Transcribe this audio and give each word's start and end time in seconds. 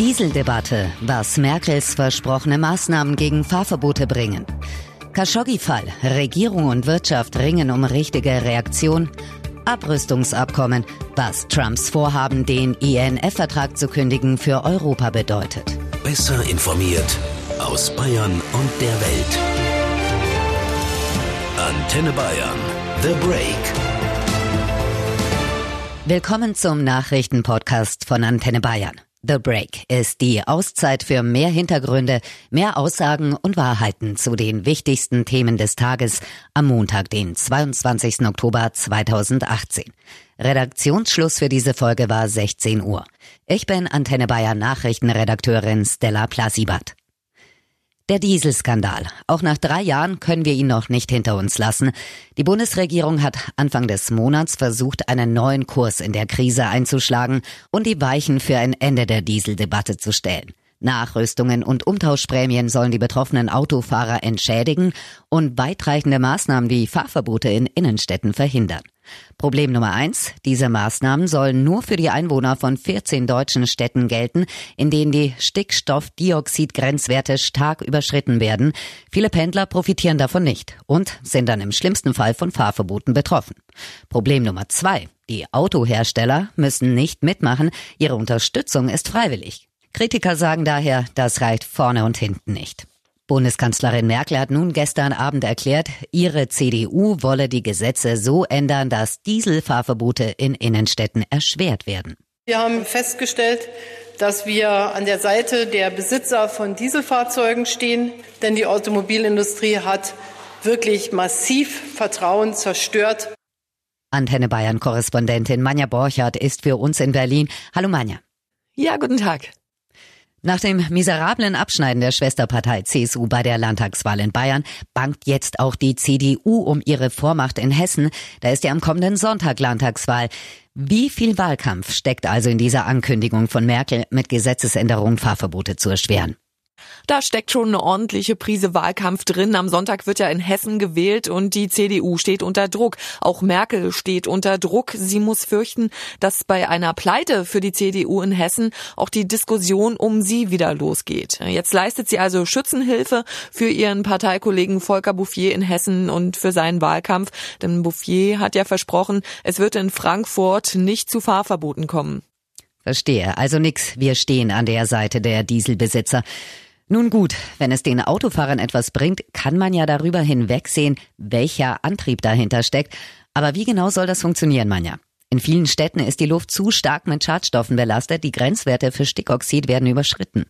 Dieseldebatte, 0.00 0.90
was 1.02 1.36
Merkels 1.36 1.92
versprochene 1.92 2.56
Maßnahmen 2.56 3.16
gegen 3.16 3.44
Fahrverbote 3.44 4.06
bringen. 4.06 4.46
Khashoggi-Fall, 5.12 5.84
Regierung 6.02 6.68
und 6.68 6.86
Wirtschaft 6.86 7.36
ringen 7.36 7.70
um 7.70 7.84
richtige 7.84 8.30
Reaktion. 8.30 9.10
Abrüstungsabkommen, 9.66 10.86
was 11.16 11.46
Trumps 11.48 11.90
Vorhaben, 11.90 12.46
den 12.46 12.72
INF-Vertrag 12.80 13.76
zu 13.76 13.88
kündigen, 13.88 14.38
für 14.38 14.64
Europa 14.64 15.10
bedeutet. 15.10 15.76
Besser 16.02 16.48
informiert 16.48 17.18
aus 17.58 17.94
Bayern 17.94 18.32
und 18.32 18.70
der 18.80 18.98
Welt. 19.02 19.38
Antenne 21.58 22.12
Bayern. 22.12 22.58
The 23.02 23.12
Break. 23.20 23.74
Willkommen 26.06 26.54
zum 26.54 26.84
Nachrichtenpodcast 26.84 28.06
von 28.06 28.24
Antenne 28.24 28.62
Bayern. 28.62 28.98
The 29.22 29.38
Break 29.38 29.84
ist 29.88 30.22
die 30.22 30.46
Auszeit 30.46 31.02
für 31.02 31.22
mehr 31.22 31.50
Hintergründe, 31.50 32.22
mehr 32.48 32.78
Aussagen 32.78 33.34
und 33.34 33.58
Wahrheiten 33.58 34.16
zu 34.16 34.34
den 34.34 34.64
wichtigsten 34.64 35.26
Themen 35.26 35.58
des 35.58 35.76
Tages 35.76 36.20
am 36.54 36.68
Montag, 36.68 37.10
den 37.10 37.36
22. 37.36 38.26
Oktober 38.26 38.72
2018. 38.72 39.84
Redaktionsschluss 40.38 41.38
für 41.38 41.50
diese 41.50 41.74
Folge 41.74 42.08
war 42.08 42.28
16 42.28 42.80
Uhr. 42.80 43.04
Ich 43.46 43.66
bin 43.66 43.86
Antenne 43.86 44.26
Bayern 44.26 44.58
Nachrichtenredakteurin 44.58 45.84
Stella 45.84 46.26
Plasibat. 46.26 46.94
Der 48.10 48.18
Dieselskandal. 48.18 49.06
Auch 49.28 49.40
nach 49.40 49.56
drei 49.56 49.82
Jahren 49.82 50.18
können 50.18 50.44
wir 50.44 50.52
ihn 50.52 50.66
noch 50.66 50.88
nicht 50.88 51.12
hinter 51.12 51.36
uns 51.36 51.58
lassen. 51.58 51.92
Die 52.36 52.42
Bundesregierung 52.42 53.22
hat 53.22 53.38
Anfang 53.54 53.86
des 53.86 54.10
Monats 54.10 54.56
versucht, 54.56 55.08
einen 55.08 55.32
neuen 55.32 55.68
Kurs 55.68 56.00
in 56.00 56.10
der 56.10 56.26
Krise 56.26 56.66
einzuschlagen 56.66 57.42
und 57.70 57.86
die 57.86 58.00
Weichen 58.00 58.40
für 58.40 58.56
ein 58.56 58.72
Ende 58.72 59.06
der 59.06 59.22
Dieseldebatte 59.22 59.96
zu 59.96 60.12
stellen. 60.12 60.54
Nachrüstungen 60.80 61.62
und 61.62 61.86
Umtauschprämien 61.86 62.68
sollen 62.68 62.90
die 62.90 62.98
betroffenen 62.98 63.48
Autofahrer 63.48 64.24
entschädigen 64.24 64.92
und 65.28 65.58
weitreichende 65.58 66.18
Maßnahmen 66.18 66.70
wie 66.70 66.86
Fahrverbote 66.86 67.48
in 67.48 67.66
Innenstädten 67.66 68.32
verhindern. 68.32 68.82
Problem 69.38 69.72
Nummer 69.72 69.92
eins. 69.92 70.32
Diese 70.44 70.68
Maßnahmen 70.68 71.26
sollen 71.26 71.64
nur 71.64 71.82
für 71.82 71.96
die 71.96 72.10
Einwohner 72.10 72.56
von 72.56 72.76
14 72.76 73.26
deutschen 73.26 73.66
Städten 73.66 74.08
gelten, 74.08 74.46
in 74.76 74.90
denen 74.90 75.12
die 75.12 75.34
Stickstoffdioxid-Grenzwerte 75.38 77.38
stark 77.38 77.82
überschritten 77.82 78.40
werden. 78.40 78.72
Viele 79.10 79.30
Pendler 79.30 79.66
profitieren 79.66 80.18
davon 80.18 80.42
nicht 80.42 80.76
und 80.86 81.18
sind 81.22 81.48
dann 81.48 81.60
im 81.60 81.72
schlimmsten 81.72 82.14
Fall 82.14 82.34
von 82.34 82.50
Fahrverboten 82.50 83.14
betroffen. 83.14 83.56
Problem 84.08 84.42
Nummer 84.42 84.68
zwei. 84.68 85.08
Die 85.28 85.46
Autohersteller 85.52 86.48
müssen 86.56 86.94
nicht 86.94 87.22
mitmachen. 87.22 87.70
Ihre 87.98 88.16
Unterstützung 88.16 88.88
ist 88.88 89.08
freiwillig. 89.08 89.69
Kritiker 89.92 90.36
sagen 90.36 90.64
daher, 90.64 91.04
das 91.14 91.40
reicht 91.40 91.64
vorne 91.64 92.04
und 92.04 92.16
hinten 92.16 92.52
nicht. 92.52 92.86
Bundeskanzlerin 93.26 94.06
Merkel 94.06 94.38
hat 94.38 94.50
nun 94.50 94.72
gestern 94.72 95.12
Abend 95.12 95.44
erklärt, 95.44 95.88
ihre 96.10 96.48
CDU 96.48 97.16
wolle 97.20 97.48
die 97.48 97.62
Gesetze 97.62 98.16
so 98.16 98.44
ändern, 98.44 98.88
dass 98.88 99.22
Dieselfahrverbote 99.22 100.34
in 100.36 100.54
Innenstädten 100.54 101.24
erschwert 101.30 101.86
werden. 101.86 102.16
Wir 102.46 102.58
haben 102.58 102.84
festgestellt, 102.84 103.60
dass 104.18 104.46
wir 104.46 104.70
an 104.70 105.04
der 105.04 105.20
Seite 105.20 105.66
der 105.66 105.90
Besitzer 105.90 106.48
von 106.48 106.74
Dieselfahrzeugen 106.74 107.66
stehen, 107.66 108.12
denn 108.42 108.56
die 108.56 108.66
Automobilindustrie 108.66 109.78
hat 109.78 110.14
wirklich 110.64 111.12
massiv 111.12 111.94
Vertrauen 111.94 112.54
zerstört. 112.54 113.32
Antenne 114.10 114.48
Bayern 114.48 114.80
Korrespondentin 114.80 115.62
Manja 115.62 115.86
Borchardt 115.86 116.36
ist 116.36 116.62
für 116.62 116.76
uns 116.76 116.98
in 116.98 117.12
Berlin. 117.12 117.48
Hallo 117.74 117.88
Manja. 117.88 118.18
Ja, 118.74 118.96
guten 118.96 119.18
Tag. 119.18 119.50
Nach 120.42 120.58
dem 120.58 120.86
miserablen 120.88 121.54
Abschneiden 121.54 122.00
der 122.00 122.12
Schwesterpartei 122.12 122.82
CSU 122.82 123.26
bei 123.26 123.42
der 123.42 123.58
Landtagswahl 123.58 124.20
in 124.20 124.32
Bayern 124.32 124.64
bangt 124.94 125.26
jetzt 125.26 125.60
auch 125.60 125.76
die 125.76 125.96
CDU 125.96 126.62
um 126.62 126.80
ihre 126.84 127.10
Vormacht 127.10 127.58
in 127.58 127.70
Hessen. 127.70 128.10
Da 128.40 128.50
ist 128.50 128.64
ja 128.64 128.72
am 128.72 128.80
kommenden 128.80 129.16
Sonntag 129.16 129.60
Landtagswahl. 129.60 130.28
Wie 130.74 131.10
viel 131.10 131.36
Wahlkampf 131.36 131.92
steckt 131.92 132.26
also 132.26 132.48
in 132.48 132.56
dieser 132.56 132.86
Ankündigung 132.86 133.48
von 133.48 133.66
Merkel, 133.66 134.04
mit 134.10 134.30
Gesetzesänderungen 134.30 135.18
Fahrverbote 135.18 135.76
zu 135.76 135.90
erschweren? 135.90 136.36
Da 137.06 137.22
steckt 137.22 137.50
schon 137.50 137.68
eine 137.68 137.82
ordentliche 137.82 138.36
Prise 138.36 138.74
Wahlkampf 138.74 139.24
drin. 139.24 139.54
Am 139.54 139.68
Sonntag 139.68 140.06
wird 140.06 140.18
ja 140.18 140.28
in 140.28 140.40
Hessen 140.40 140.78
gewählt 140.78 141.28
und 141.28 141.54
die 141.54 141.68
CDU 141.68 142.18
steht 142.18 142.42
unter 142.42 142.68
Druck. 142.68 142.96
Auch 143.20 143.42
Merkel 143.42 143.92
steht 143.92 144.26
unter 144.26 144.58
Druck. 144.58 144.92
Sie 144.94 145.20
muss 145.20 145.44
fürchten, 145.44 145.90
dass 146.20 146.44
bei 146.44 146.68
einer 146.68 146.94
Pleite 146.94 147.44
für 147.44 147.60
die 147.60 147.72
CDU 147.72 148.22
in 148.22 148.32
Hessen 148.32 148.70
auch 148.96 149.08
die 149.08 149.26
Diskussion 149.26 149.96
um 149.96 150.22
sie 150.22 150.50
wieder 150.50 150.74
losgeht. 150.74 151.40
Jetzt 151.46 151.72
leistet 151.72 152.08
sie 152.08 152.18
also 152.18 152.46
Schützenhilfe 152.46 153.24
für 153.50 153.68
ihren 153.68 154.02
Parteikollegen 154.02 154.80
Volker 154.80 155.14
Bouffier 155.14 155.54
in 155.54 155.62
Hessen 155.62 156.10
und 156.10 156.36
für 156.36 156.52
seinen 156.52 156.80
Wahlkampf. 156.80 157.30
Denn 157.62 157.82
Bouffier 157.82 158.38
hat 158.38 158.54
ja 158.54 158.64
versprochen, 158.64 159.22
es 159.44 159.58
wird 159.58 159.76
in 159.76 159.90
Frankfurt 159.90 160.74
nicht 160.74 161.10
zu 161.10 161.20
Fahrverboten 161.20 161.86
kommen. 161.86 162.22
Verstehe. 162.82 163.36
Also 163.36 163.58
nix. 163.58 163.98
Wir 163.98 164.14
stehen 164.14 164.50
an 164.50 164.66
der 164.66 164.86
Seite 164.86 165.20
der 165.20 165.42
Dieselbesitzer. 165.42 166.22
Nun 166.92 167.08
gut, 167.08 167.36
wenn 167.58 167.70
es 167.70 167.84
den 167.84 168.00
Autofahrern 168.00 168.58
etwas 168.58 168.90
bringt, 168.90 169.22
kann 169.32 169.56
man 169.56 169.72
ja 169.72 169.86
darüber 169.86 170.18
hinwegsehen, 170.18 170.96
welcher 171.18 171.84
Antrieb 171.84 172.20
dahinter 172.20 172.64
steckt. 172.64 172.96
Aber 173.32 173.54
wie 173.54 173.64
genau 173.64 173.90
soll 173.90 174.08
das 174.08 174.22
funktionieren, 174.22 174.66
Manja? 174.66 174.98
In 175.30 175.38
vielen 175.38 175.66
Städten 175.66 176.00
ist 176.00 176.18
die 176.18 176.26
Luft 176.26 176.50
zu 176.50 176.72
stark 176.72 177.06
mit 177.06 177.22
Schadstoffen 177.22 177.76
belastet, 177.76 178.24
die 178.24 178.32
Grenzwerte 178.32 178.90
für 178.90 179.06
Stickoxid 179.06 179.68
werden 179.68 179.86
überschritten. 179.86 180.46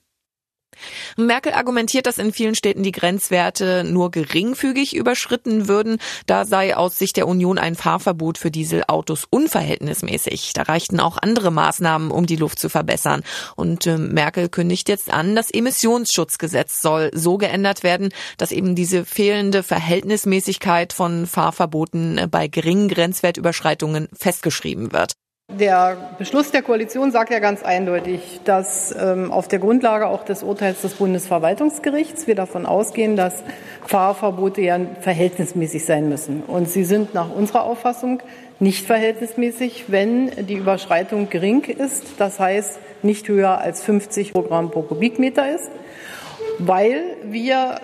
Merkel 1.17 1.53
argumentiert, 1.53 2.07
dass 2.07 2.19
in 2.19 2.33
vielen 2.33 2.55
Städten 2.55 2.83
die 2.83 2.93
Grenzwerte 2.93 3.85
nur 3.85 4.11
geringfügig 4.11 4.95
überschritten 4.95 5.69
würden. 5.69 5.99
Da 6.27 6.45
sei 6.45 6.77
aus 6.77 6.99
Sicht 6.99 7.17
der 7.17 7.29
Union 7.29 7.59
ein 7.59 7.75
Fahrverbot 7.75 8.39
für 8.39 8.51
Dieselautos 8.51 9.27
unverhältnismäßig. 9.29 10.53
Da 10.55 10.63
reichten 10.63 11.01
auch 11.01 11.19
andere 11.19 11.51
Maßnahmen, 11.51 12.11
um 12.11 12.27
die 12.27 12.37
Luft 12.37 12.59
zu 12.59 12.69
verbessern. 12.69 13.23
Und 13.57 13.87
äh, 13.87 13.99
Merkel 13.99 14.49
kündigt 14.49 14.89
jetzt 14.89 15.13
an, 15.13 15.35
das 15.35 15.51
Emissionsschutzgesetz 15.51 16.83
soll 16.83 17.11
so 17.15 17.39
geändert 17.39 17.83
werden, 17.83 18.11
dass 18.39 18.53
eben 18.53 18.75
diese 18.75 19.05
fehlende 19.05 19.63
Verhältnismäßigkeit 19.63 20.93
von 20.93 21.27
Fahrverboten 21.27 22.19
äh, 22.19 22.29
bei 22.29 22.49
geringen 22.49 22.89
Grenzwertüberschreitungen 22.89 24.09
festgeschrieben 24.13 24.93
wird. 24.93 25.15
Der 25.59 25.97
Beschluss 26.17 26.53
der 26.53 26.63
Koalition 26.63 27.11
sagt 27.11 27.33
ja 27.33 27.41
ganz 27.41 27.65
eindeutig, 27.65 28.41
dass 28.45 28.95
ähm, 28.97 29.33
auf 29.33 29.49
der 29.49 29.59
Grundlage 29.59 30.07
auch 30.07 30.25
des 30.25 30.45
Urteils 30.45 30.81
des 30.83 30.95
Bundesverwaltungsgerichts 30.95 32.29
wir 32.29 32.37
davon 32.37 32.67
ausgehen, 32.67 33.17
dass 33.17 33.43
Fahrverbote 33.85 34.61
ja 34.61 34.79
verhältnismäßig 35.01 35.85
sein 35.85 36.09
müssen. 36.09 36.45
Und 36.47 36.69
sie 36.69 36.85
sind 36.85 37.15
nach 37.15 37.35
unserer 37.35 37.65
Auffassung 37.65 38.23
nicht 38.61 38.87
verhältnismäßig, 38.87 39.87
wenn 39.89 40.31
die 40.47 40.55
Überschreitung 40.55 41.31
gering 41.31 41.65
ist, 41.65 42.05
das 42.19 42.39
heißt 42.39 42.79
nicht 43.03 43.27
höher 43.27 43.59
als 43.59 43.83
50 43.83 44.33
Programm 44.33 44.71
pro 44.71 44.83
Kubikmeter 44.83 45.53
ist, 45.53 45.71
weil 46.59 47.03
wir 47.25 47.81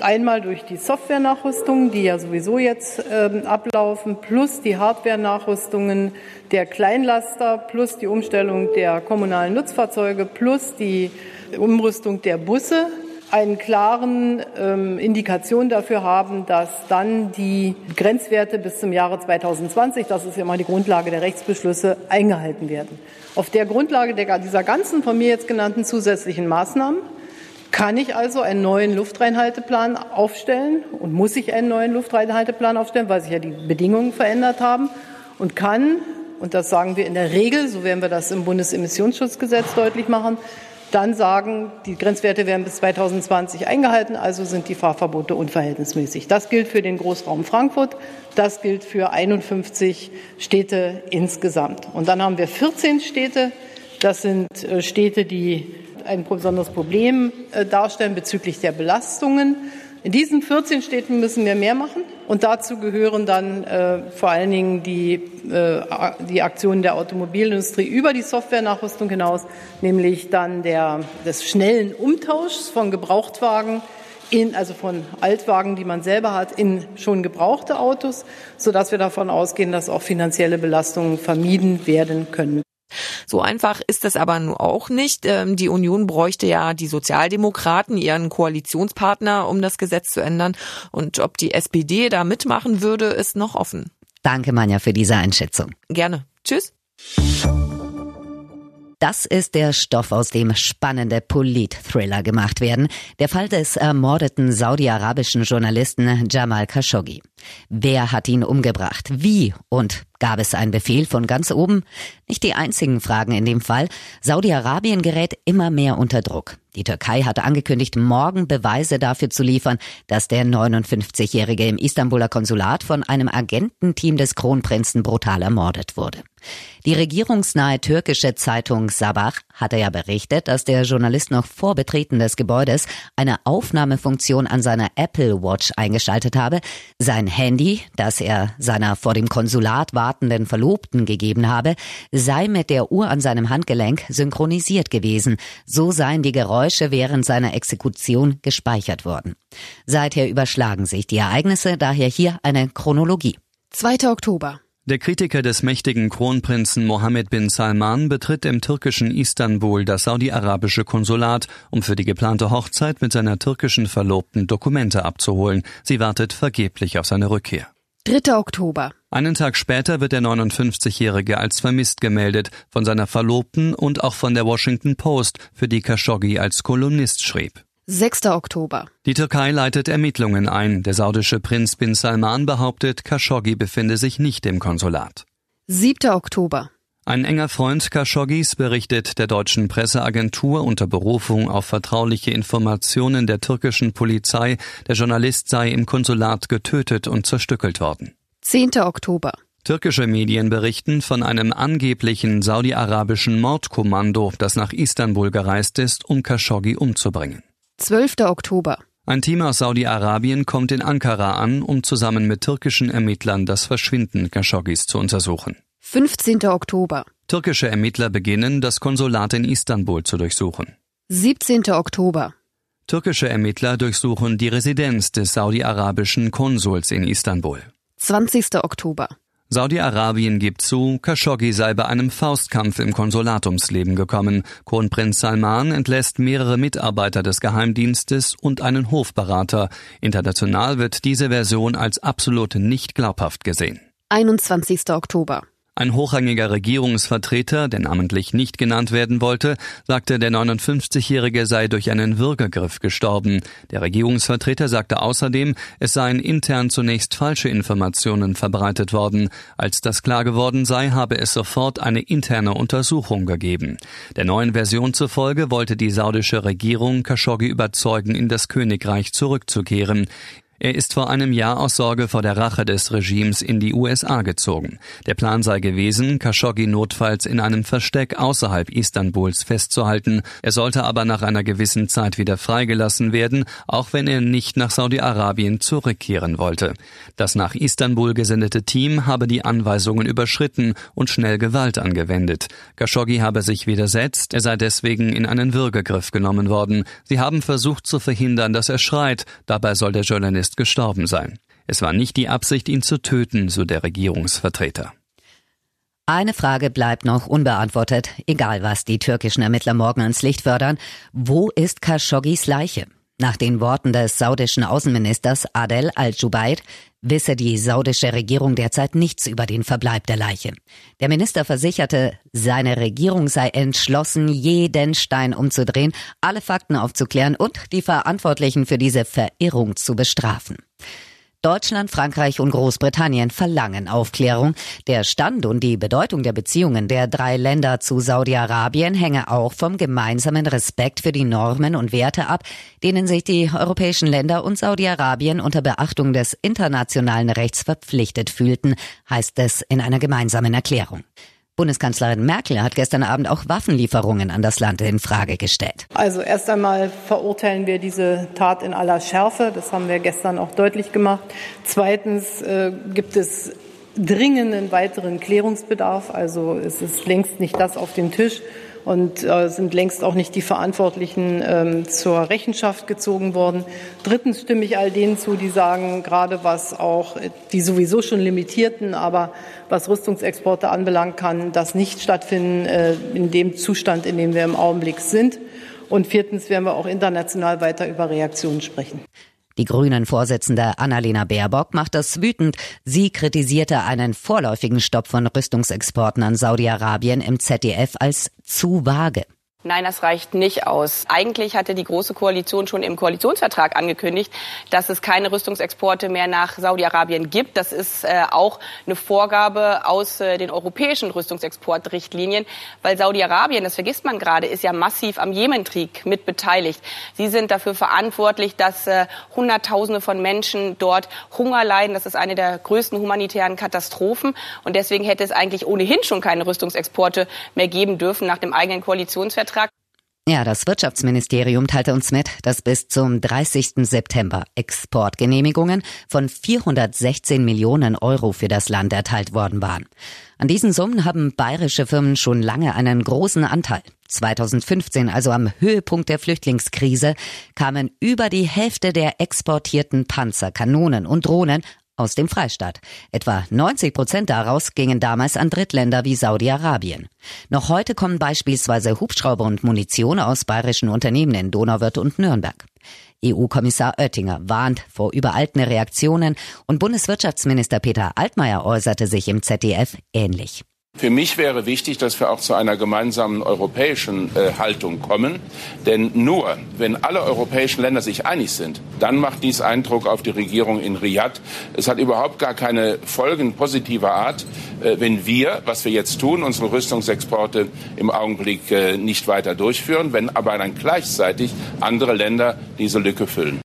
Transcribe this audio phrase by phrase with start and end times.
[0.00, 6.12] Einmal durch die Softwarenachrüstungen, die ja sowieso jetzt ähm, ablaufen, plus die Hardwarenachrüstungen
[6.52, 11.10] der Kleinlaster, plus die Umstellung der kommunalen Nutzfahrzeuge, plus die
[11.58, 12.86] Umrüstung der Busse
[13.32, 20.24] einen klaren ähm, Indikation dafür haben, dass dann die Grenzwerte bis zum Jahre 2020, das
[20.24, 22.98] ist ja immer die Grundlage der Rechtsbeschlüsse, eingehalten werden.
[23.34, 27.00] Auf der Grundlage der, dieser ganzen von mir jetzt genannten zusätzlichen Maßnahmen
[27.70, 33.20] kann ich also einen neuen Luftreinhalteplan aufstellen und muss ich einen neuen Luftreinhalteplan aufstellen, weil
[33.20, 34.90] sich ja die Bedingungen verändert haben
[35.38, 35.96] und kann,
[36.40, 40.38] und das sagen wir in der Regel, so werden wir das im Bundesemissionsschutzgesetz deutlich machen,
[40.90, 46.28] dann sagen, die Grenzwerte werden bis 2020 eingehalten, also sind die Fahrverbote unverhältnismäßig.
[46.28, 47.96] Das gilt für den Großraum Frankfurt,
[48.34, 51.88] das gilt für 51 Städte insgesamt.
[51.92, 53.52] Und dann haben wir 14 Städte,
[54.00, 55.74] das sind äh, Städte, die
[56.06, 59.56] ein besonderes Problem äh, darstellen bezüglich der Belastungen.
[60.04, 62.02] In diesen 14 Städten müssen wir mehr machen.
[62.28, 65.82] Und dazu gehören dann äh, vor allen Dingen die, äh,
[66.28, 69.42] die Aktionen der Automobilindustrie über die Softwarenachrüstung hinaus,
[69.80, 73.80] nämlich dann der, des schnellen Umtauschs von Gebrauchtwagen
[74.30, 78.24] in, also von Altwagen, die man selber hat, in schon gebrauchte Autos,
[78.56, 82.62] sodass wir davon ausgehen, dass auch finanzielle Belastungen vermieden werden können.
[83.26, 85.26] So einfach ist es aber nur auch nicht.
[85.26, 90.56] Ähm, die Union bräuchte ja die Sozialdemokraten, ihren Koalitionspartner, um das Gesetz zu ändern.
[90.90, 93.90] Und ob die SPD da mitmachen würde, ist noch offen.
[94.22, 95.72] Danke, Manja, für diese Einschätzung.
[95.88, 96.24] Gerne.
[96.44, 96.72] Tschüss.
[99.00, 102.88] Das ist der Stoff, aus dem spannende Polit-Thriller gemacht werden.
[103.20, 107.22] Der Fall des ermordeten saudi-arabischen Journalisten Jamal Khashoggi.
[107.68, 109.08] Wer hat ihn umgebracht?
[109.12, 109.54] Wie?
[109.68, 111.84] Und gab es einen Befehl von ganz oben?
[112.28, 113.88] Nicht die einzigen Fragen in dem Fall.
[114.20, 116.58] Saudi-Arabien gerät immer mehr unter Druck.
[116.76, 122.84] Die Türkei hatte angekündigt, morgen Beweise dafür zu liefern, dass der 59-Jährige im Istanbuler Konsulat
[122.84, 126.22] von einem Agententeam des Kronprinzen brutal ermordet wurde.
[126.84, 132.36] Die regierungsnahe türkische Zeitung Sabah hatte ja berichtet, dass der Journalist noch vor Betreten des
[132.36, 136.60] Gebäudes eine Aufnahmefunktion an seiner Apple Watch eingeschaltet habe.
[136.98, 141.74] Sein Handy, das er seiner vor dem Konsulat wartenden Verlobten gegeben habe,
[142.12, 145.36] sei mit der Uhr an seinem Handgelenk synchronisiert gewesen.
[145.66, 149.34] So seien die Geräusche Geräusche während seiner Exekution gespeichert worden.
[149.86, 153.38] Seither überschlagen sich die Ereignisse, daher hier eine Chronologie.
[153.70, 154.10] 2.
[154.10, 154.60] Oktober.
[154.88, 161.46] Der Kritiker des mächtigen Kronprinzen Mohammed bin Salman betritt im türkischen Istanbul das saudi-arabische Konsulat,
[161.70, 165.62] um für die geplante Hochzeit mit seiner türkischen Verlobten Dokumente abzuholen.
[165.82, 167.68] Sie wartet vergeblich auf seine Rückkehr.
[168.04, 168.34] 3.
[168.34, 168.92] Oktober.
[169.10, 174.32] Einen Tag später wird der 59-Jährige als vermisst gemeldet von seiner Verlobten und auch von
[174.32, 177.62] der Washington Post, für die Khashoggi als Kolumnist schrieb.
[177.90, 178.26] 6.
[178.26, 178.84] Oktober.
[179.06, 180.82] Die Türkei leitet Ermittlungen ein.
[180.82, 185.24] Der saudische Prinz bin Salman behauptet, Khashoggi befinde sich nicht im Konsulat.
[185.68, 186.10] 7.
[186.10, 186.70] Oktober.
[187.06, 193.94] Ein enger Freund Khashoggis berichtet der deutschen Presseagentur unter Berufung auf vertrauliche Informationen der türkischen
[193.94, 198.12] Polizei, der Journalist sei im Konsulat getötet und zerstückelt worden.
[198.42, 198.82] 10.
[198.82, 199.32] Oktober.
[199.64, 206.76] Türkische Medien berichten von einem angeblichen saudi-arabischen Mordkommando, das nach Istanbul gereist ist, um Khashoggi
[206.76, 207.42] umzubringen.
[207.80, 208.14] 12.
[208.22, 208.78] Oktober.
[209.06, 214.32] Ein Team aus Saudi-Arabien kommt in Ankara an, um zusammen mit türkischen Ermittlern das Verschwinden
[214.32, 215.56] Khashoggis zu untersuchen.
[215.78, 216.44] 15.
[216.48, 217.04] Oktober.
[217.28, 220.74] Türkische Ermittler beginnen, das Konsulat in Istanbul zu durchsuchen.
[221.08, 221.70] 17.
[221.70, 222.34] Oktober.
[222.88, 227.62] Türkische Ermittler durchsuchen die Residenz des saudi-arabischen Konsuls in Istanbul.
[227.98, 228.56] 20.
[228.56, 229.08] Oktober.
[229.50, 234.42] Saudi-Arabien gibt zu, Khashoggi sei bei einem Faustkampf im Konsulat ums Leben gekommen.
[234.66, 239.70] Kronprinz Salman entlässt mehrere Mitarbeiter des Geheimdienstes und einen Hofberater.
[240.02, 243.80] International wird diese Version als absolut nicht glaubhaft gesehen.
[244.10, 244.90] 21.
[244.90, 245.44] Oktober.
[245.78, 252.18] Ein hochrangiger Regierungsvertreter, der namentlich nicht genannt werden wollte, sagte, der 59-Jährige sei durch einen
[252.18, 253.42] Würgegriff gestorben.
[253.70, 259.28] Der Regierungsvertreter sagte außerdem, es seien intern zunächst falsche Informationen verbreitet worden.
[259.56, 263.76] Als das klar geworden sei, habe es sofort eine interne Untersuchung gegeben.
[264.16, 270.08] Der neuen Version zufolge wollte die saudische Regierung Khashoggi überzeugen, in das Königreich zurückzukehren.
[270.60, 274.22] Er ist vor einem Jahr aus Sorge vor der Rache des Regimes in die USA
[274.22, 274.80] gezogen.
[275.06, 280.22] Der Plan sei gewesen, Khashoggi notfalls in einem Versteck außerhalb Istanbuls festzuhalten.
[280.42, 284.72] Er sollte aber nach einer gewissen Zeit wieder freigelassen werden, auch wenn er nicht nach
[284.72, 286.74] Saudi-Arabien zurückkehren wollte.
[287.14, 292.48] Das nach Istanbul gesendete Team habe die Anweisungen überschritten und schnell Gewalt angewendet.
[292.74, 296.82] Khashoggi habe sich widersetzt, er sei deswegen in einen Würgegriff genommen worden.
[297.04, 299.24] Sie haben versucht zu verhindern, dass er schreit.
[299.46, 301.38] Dabei soll der Journalist ist gestorben sein.
[301.66, 304.94] Es war nicht die Absicht, ihn zu töten, so der Regierungsvertreter.
[306.06, 310.78] Eine Frage bleibt noch unbeantwortet, egal was die türkischen Ermittler morgen ans Licht fördern.
[311.12, 312.86] Wo ist Khashoggis Leiche?
[313.20, 316.56] Nach den Worten des saudischen Außenministers Adel al-Jubair
[317.00, 320.52] wisse die saudische Regierung derzeit nichts über den Verbleib der Leiche.
[321.00, 327.82] Der Minister versicherte, seine Regierung sei entschlossen, jeden Stein umzudrehen, alle Fakten aufzuklären und die
[327.82, 330.56] Verantwortlichen für diese Verirrung zu bestrafen.
[331.40, 334.56] Deutschland, Frankreich und Großbritannien verlangen Aufklärung.
[334.88, 339.76] Der Stand und die Bedeutung der Beziehungen der drei Länder zu Saudi-Arabien hänge auch vom
[339.76, 342.42] gemeinsamen Respekt für die Normen und Werte ab,
[342.82, 348.74] denen sich die europäischen Länder und Saudi-Arabien unter Beachtung des internationalen Rechts verpflichtet fühlten,
[349.08, 351.04] heißt es in einer gemeinsamen Erklärung.
[351.58, 355.86] Bundeskanzlerin Merkel hat gestern Abend auch Waffenlieferungen an das Land in Frage gestellt.
[355.92, 359.50] Also erst einmal verurteilen wir diese Tat in aller Schärfe.
[359.52, 361.24] Das haben wir gestern auch deutlich gemacht.
[361.64, 363.50] Zweitens äh, gibt es
[363.98, 366.14] dringenden weiteren Klärungsbedarf.
[366.14, 368.40] Also es ist längst nicht das auf dem Tisch
[368.84, 373.64] und äh, sind längst auch nicht die Verantwortlichen ähm, zur Rechenschaft gezogen worden.
[374.02, 377.16] Drittens stimme ich all denen zu, die sagen, gerade was auch
[377.52, 379.32] die sowieso schon limitierten, aber
[379.68, 384.56] was Rüstungsexporte anbelangt, kann das nicht stattfinden äh, in dem Zustand, in dem wir im
[384.56, 385.38] Augenblick sind.
[385.90, 389.00] Und viertens werden wir auch international weiter über Reaktionen sprechen.
[389.58, 392.56] Die Grünen-Vorsitzende Annalena Baerbock macht das wütend.
[392.84, 399.24] Sie kritisierte einen vorläufigen Stopp von Rüstungsexporten an Saudi-Arabien im ZDF als zu vage.
[399.64, 401.06] Nein, das reicht nicht aus.
[401.08, 404.32] Eigentlich hatte die Große Koalition schon im Koalitionsvertrag angekündigt,
[404.70, 407.56] dass es keine Rüstungsexporte mehr nach Saudi-Arabien gibt.
[407.56, 412.46] Das ist äh, auch eine Vorgabe aus äh, den europäischen Rüstungsexportrichtlinien,
[412.82, 416.80] weil Saudi-Arabien, das vergisst man gerade, ist ja massiv am Jemenkrieg mit beteiligt.
[417.14, 421.94] Sie sind dafür verantwortlich, dass äh, Hunderttausende von Menschen dort Hunger leiden.
[421.94, 424.36] Das ist eine der größten humanitären Katastrophen.
[424.62, 428.82] Und deswegen hätte es eigentlich ohnehin schon keine Rüstungsexporte mehr geben dürfen nach dem eigenen
[428.82, 429.47] Koalitionsvertrag.
[429.48, 429.70] Vertrag.
[430.28, 433.76] Ja, das Wirtschaftsministerium teilte uns mit, dass bis zum 30.
[433.76, 439.86] September Exportgenehmigungen von 416 Millionen Euro für das Land erteilt worden waren.
[440.36, 443.80] An diesen Summen haben bayerische Firmen schon lange einen großen Anteil.
[444.08, 447.14] 2015, also am Höhepunkt der Flüchtlingskrise,
[447.54, 451.62] kamen über die Hälfte der exportierten Panzer, Kanonen und Drohnen
[451.98, 452.80] aus dem Freistaat.
[453.12, 457.08] Etwa 90 Prozent daraus gingen damals an Drittländer wie Saudi-Arabien.
[457.48, 462.66] Noch heute kommen beispielsweise Hubschrauber und Munition aus bayerischen Unternehmen in Donauwörth und Nürnberg.
[463.24, 466.36] EU-Kommissar Oettinger warnt vor überalten Reaktionen
[466.66, 470.64] und Bundeswirtschaftsminister Peter Altmaier äußerte sich im ZDF ähnlich.
[470.98, 475.38] Für mich wäre wichtig, dass wir auch zu einer gemeinsamen europäischen äh, Haltung kommen.
[475.86, 480.30] Denn nur, wenn alle europäischen Länder sich einig sind, dann macht dies Eindruck auf die
[480.30, 481.40] Regierung in Riyadh.
[481.74, 484.44] Es hat überhaupt gar keine Folgen positiver Art,
[484.82, 490.12] äh, wenn wir, was wir jetzt tun, unsere Rüstungsexporte im Augenblick äh, nicht weiter durchführen,
[490.12, 493.60] wenn aber dann gleichzeitig andere Länder diese Lücke füllen.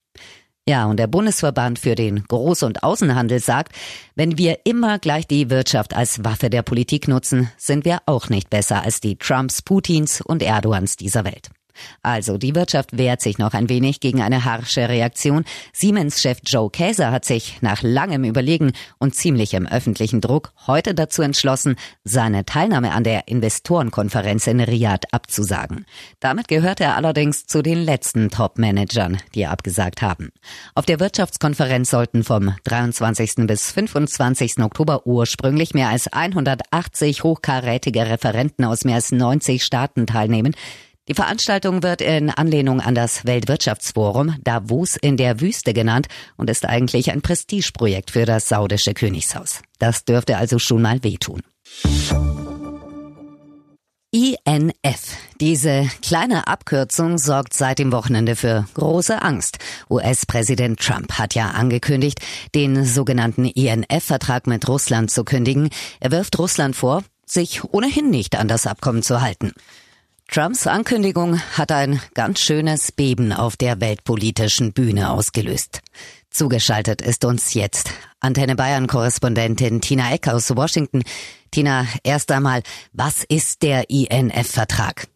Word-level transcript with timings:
Ja, 0.67 0.85
und 0.85 0.97
der 0.97 1.07
Bundesverband 1.07 1.77
für 1.77 1.95
den 1.95 2.23
Groß- 2.23 2.63
und 2.63 2.83
Außenhandel 2.83 3.39
sagt, 3.39 3.75
wenn 4.15 4.37
wir 4.37 4.59
immer 4.65 4.97
gleich 4.97 5.27
die 5.27 5.49
Wirtschaft 5.49 5.93
als 5.93 6.23
Waffe 6.23 6.49
der 6.49 6.61
Politik 6.61 7.09
nutzen, 7.09 7.51
sind 7.57 7.83
wir 7.83 7.99
auch 8.05 8.29
nicht 8.29 8.49
besser 8.49 8.81
als 8.81 9.01
die 9.01 9.17
Trumps, 9.17 9.61
Putins 9.61 10.21
und 10.21 10.41
Erdogans 10.41 10.95
dieser 10.95 11.25
Welt. 11.25 11.49
Also, 12.01 12.37
die 12.37 12.55
Wirtschaft 12.55 12.97
wehrt 12.97 13.21
sich 13.21 13.37
noch 13.37 13.53
ein 13.53 13.69
wenig 13.69 13.99
gegen 13.99 14.21
eine 14.21 14.45
harsche 14.45 14.89
Reaktion. 14.89 15.45
Siemens-Chef 15.73 16.39
Joe 16.45 16.69
Käser 16.69 17.11
hat 17.11 17.25
sich 17.25 17.61
nach 17.61 17.81
langem 17.81 18.23
Überlegen 18.23 18.73
und 18.99 19.15
ziemlichem 19.15 19.67
öffentlichen 19.67 20.21
Druck 20.21 20.53
heute 20.67 20.93
dazu 20.93 21.21
entschlossen, 21.21 21.75
seine 22.03 22.45
Teilnahme 22.45 22.91
an 22.91 23.03
der 23.03 23.27
Investorenkonferenz 23.27 24.47
in 24.47 24.59
Riyadh 24.59 25.07
abzusagen. 25.11 25.85
Damit 26.19 26.47
gehört 26.47 26.79
er 26.79 26.95
allerdings 26.95 27.45
zu 27.45 27.61
den 27.61 27.83
letzten 27.83 28.29
Top-Managern, 28.29 29.17
die 29.35 29.45
abgesagt 29.45 30.01
haben. 30.01 30.31
Auf 30.75 30.85
der 30.85 30.99
Wirtschaftskonferenz 30.99 31.89
sollten 31.89 32.23
vom 32.23 32.55
23. 32.63 33.47
bis 33.47 33.71
25. 33.71 34.59
Oktober 34.59 35.05
ursprünglich 35.05 35.73
mehr 35.73 35.89
als 35.89 36.07
180 36.07 37.23
hochkarätige 37.23 38.07
Referenten 38.07 38.65
aus 38.65 38.85
mehr 38.85 38.95
als 38.95 39.11
90 39.11 39.63
Staaten 39.63 40.07
teilnehmen. 40.07 40.55
Die 41.09 41.15
Veranstaltung 41.15 41.83
wird 41.83 41.99
in 41.99 42.29
Anlehnung 42.29 42.79
an 42.79 42.95
das 42.95 43.25
Weltwirtschaftsforum 43.25 44.37
Davos 44.41 44.95
in 44.95 45.17
der 45.17 45.41
Wüste 45.41 45.73
genannt 45.73 46.07
und 46.37 46.49
ist 46.49 46.65
eigentlich 46.65 47.11
ein 47.11 47.21
Prestigeprojekt 47.21 48.11
für 48.11 48.25
das 48.25 48.47
saudische 48.47 48.93
Königshaus. 48.93 49.61
Das 49.79 50.05
dürfte 50.05 50.37
also 50.37 50.59
schon 50.59 50.81
mal 50.81 51.03
wehtun. 51.03 51.41
INF. 54.11 55.17
Diese 55.41 55.89
kleine 56.01 56.47
Abkürzung 56.47 57.17
sorgt 57.17 57.53
seit 57.53 57.79
dem 57.79 57.91
Wochenende 57.91 58.37
für 58.37 58.65
große 58.75 59.21
Angst. 59.21 59.57
US-Präsident 59.89 60.79
Trump 60.79 61.13
hat 61.17 61.35
ja 61.35 61.49
angekündigt, 61.49 62.19
den 62.55 62.85
sogenannten 62.85 63.43
INF-Vertrag 63.43 64.47
mit 64.47 64.69
Russland 64.69 65.11
zu 65.11 65.25
kündigen. 65.25 65.69
Er 65.99 66.11
wirft 66.11 66.39
Russland 66.39 66.77
vor, 66.77 67.03
sich 67.25 67.61
ohnehin 67.65 68.09
nicht 68.09 68.37
an 68.37 68.47
das 68.47 68.67
Abkommen 68.67 69.03
zu 69.03 69.19
halten. 69.19 69.51
Trumps 70.33 70.65
Ankündigung 70.65 71.39
hat 71.55 71.71
ein 71.71 72.01
ganz 72.15 72.39
schönes 72.39 72.91
Beben 72.91 73.31
auf 73.31 73.55
der 73.55 73.79
weltpolitischen 73.79 74.73
Bühne 74.73 75.11
ausgelöst. 75.11 75.81
Zugeschaltet 76.31 77.03
ist 77.03 77.23
uns 77.23 77.53
jetzt 77.53 77.91
Antenne 78.19 78.55
Bayern 78.55 78.87
Korrespondentin 78.87 79.79
Tina 79.79 80.11
Eck 80.11 80.27
aus 80.27 80.49
Washington. 80.55 81.03
Tina, 81.51 81.85
erst 82.01 82.31
einmal, 82.31 82.63
was 82.93 83.23
ist 83.23 83.61
der 83.61 83.91
INF-Vertrag? 83.91 85.07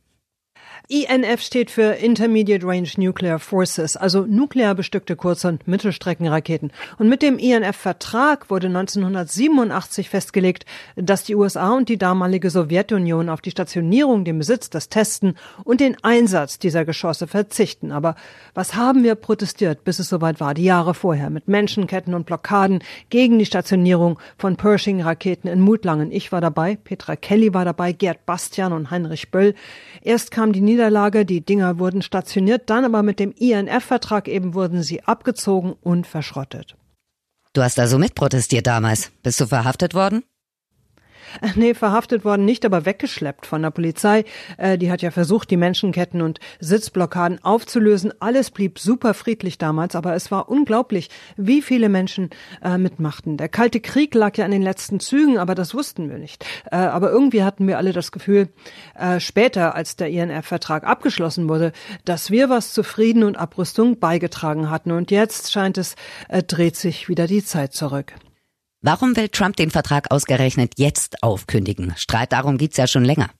INF 0.89 1.41
steht 1.41 1.69
für 1.69 1.95
Intermediate 1.95 2.65
Range 2.65 2.87
Nuclear 2.95 3.39
Forces, 3.39 3.97
also 3.97 4.21
nuklear 4.25 4.73
bestückte 4.73 5.17
Kurz- 5.17 5.43
und 5.43 5.67
Mittelstreckenraketen. 5.67 6.71
Und 6.97 7.09
mit 7.09 7.21
dem 7.21 7.37
INF-Vertrag 7.37 8.49
wurde 8.49 8.67
1987 8.67 10.09
festgelegt, 10.09 10.65
dass 10.95 11.25
die 11.25 11.35
USA 11.35 11.73
und 11.73 11.89
die 11.89 11.97
damalige 11.97 12.49
Sowjetunion 12.49 13.27
auf 13.27 13.41
die 13.41 13.51
Stationierung, 13.51 14.23
den 14.23 14.37
Besitz, 14.37 14.69
das 14.69 14.87
Testen 14.87 15.37
und 15.65 15.81
den 15.81 15.97
Einsatz 16.03 16.57
dieser 16.57 16.85
Geschosse 16.85 17.27
verzichten. 17.27 17.91
Aber 17.91 18.15
was 18.53 18.75
haben 18.75 19.03
wir 19.03 19.15
protestiert, 19.15 19.83
bis 19.83 19.99
es 19.99 20.07
soweit 20.07 20.39
war, 20.39 20.53
die 20.53 20.63
Jahre 20.63 20.93
vorher, 20.93 21.29
mit 21.29 21.49
Menschenketten 21.49 22.13
und 22.13 22.25
Blockaden 22.25 22.81
gegen 23.09 23.39
die 23.39 23.45
Stationierung 23.45 24.19
von 24.37 24.55
Pershing-Raketen 24.55 25.49
in 25.49 25.59
Mutlangen? 25.59 26.13
Ich 26.13 26.31
war 26.31 26.39
dabei, 26.39 26.77
Petra 26.81 27.17
Kelly 27.17 27.53
war 27.53 27.65
dabei, 27.65 27.91
Gerd 27.91 28.25
Bastian 28.25 28.71
und 28.71 28.89
Heinrich 28.89 29.31
Böll. 29.31 29.53
Erst 30.01 30.31
kam 30.31 30.53
die 30.53 30.61
Niederlage, 30.77 31.25
die 31.25 31.43
Dinger 31.43 31.79
wurden 31.79 32.03
stationiert, 32.03 32.69
dann 32.69 32.85
aber 32.85 33.01
mit 33.01 33.19
dem 33.19 33.31
INF-Vertrag 33.31 34.27
eben 34.27 34.53
wurden 34.53 34.83
sie 34.83 35.03
abgezogen 35.03 35.73
und 35.81 36.05
verschrottet. 36.05 36.75
Du 37.53 37.63
hast 37.63 37.79
also 37.79 37.97
mitprotestiert 37.97 38.67
damals. 38.67 39.11
Bist 39.23 39.41
du 39.41 39.47
verhaftet 39.47 39.95
worden? 39.95 40.23
Äh, 41.41 41.49
nee, 41.55 41.73
verhaftet 41.73 42.25
worden 42.25 42.45
nicht, 42.45 42.65
aber 42.65 42.85
weggeschleppt 42.85 43.45
von 43.45 43.61
der 43.61 43.71
Polizei. 43.71 44.25
Äh, 44.57 44.77
die 44.77 44.91
hat 44.91 45.01
ja 45.01 45.11
versucht, 45.11 45.49
die 45.51 45.57
Menschenketten 45.57 46.21
und 46.21 46.39
Sitzblockaden 46.59 47.43
aufzulösen. 47.43 48.13
Alles 48.19 48.51
blieb 48.51 48.79
super 48.79 49.13
friedlich 49.13 49.57
damals, 49.57 49.95
aber 49.95 50.15
es 50.15 50.31
war 50.31 50.49
unglaublich, 50.49 51.09
wie 51.35 51.61
viele 51.61 51.89
Menschen 51.89 52.29
äh, 52.63 52.77
mitmachten. 52.77 53.37
Der 53.37 53.49
Kalte 53.49 53.79
Krieg 53.79 54.13
lag 54.13 54.37
ja 54.37 54.45
an 54.45 54.51
den 54.51 54.61
letzten 54.61 54.99
Zügen, 54.99 55.37
aber 55.37 55.55
das 55.55 55.73
wussten 55.73 56.09
wir 56.09 56.17
nicht. 56.17 56.45
Aber 56.69 57.11
irgendwie 57.11 57.43
hatten 57.43 57.67
wir 57.67 57.77
alle 57.77 57.93
das 57.93 58.11
Gefühl, 58.11 58.49
später, 59.19 59.75
als 59.75 59.95
der 59.95 60.09
INF-Vertrag 60.09 60.83
abgeschlossen 60.83 61.49
wurde, 61.49 61.71
dass 62.05 62.31
wir 62.31 62.49
was 62.49 62.73
zu 62.73 62.83
Frieden 62.83 63.23
und 63.23 63.37
Abrüstung 63.37 63.99
beigetragen 63.99 64.69
hatten. 64.69 64.91
Und 64.91 65.11
jetzt 65.11 65.51
scheint 65.51 65.77
es, 65.77 65.95
dreht 66.47 66.75
sich 66.75 67.09
wieder 67.09 67.27
die 67.27 67.43
Zeit 67.43 67.73
zurück. 67.73 68.13
Warum 68.89 69.17
will 69.17 69.27
Trump 69.27 69.57
den 69.57 69.69
Vertrag 69.69 70.11
ausgerechnet 70.11 70.75
jetzt 70.77 71.21
aufkündigen? 71.21 71.93
Streit 71.97 72.31
darum 72.31 72.57
gibt's 72.57 72.77
ja 72.77 72.87
schon 72.87 73.03
länger. 73.03 73.31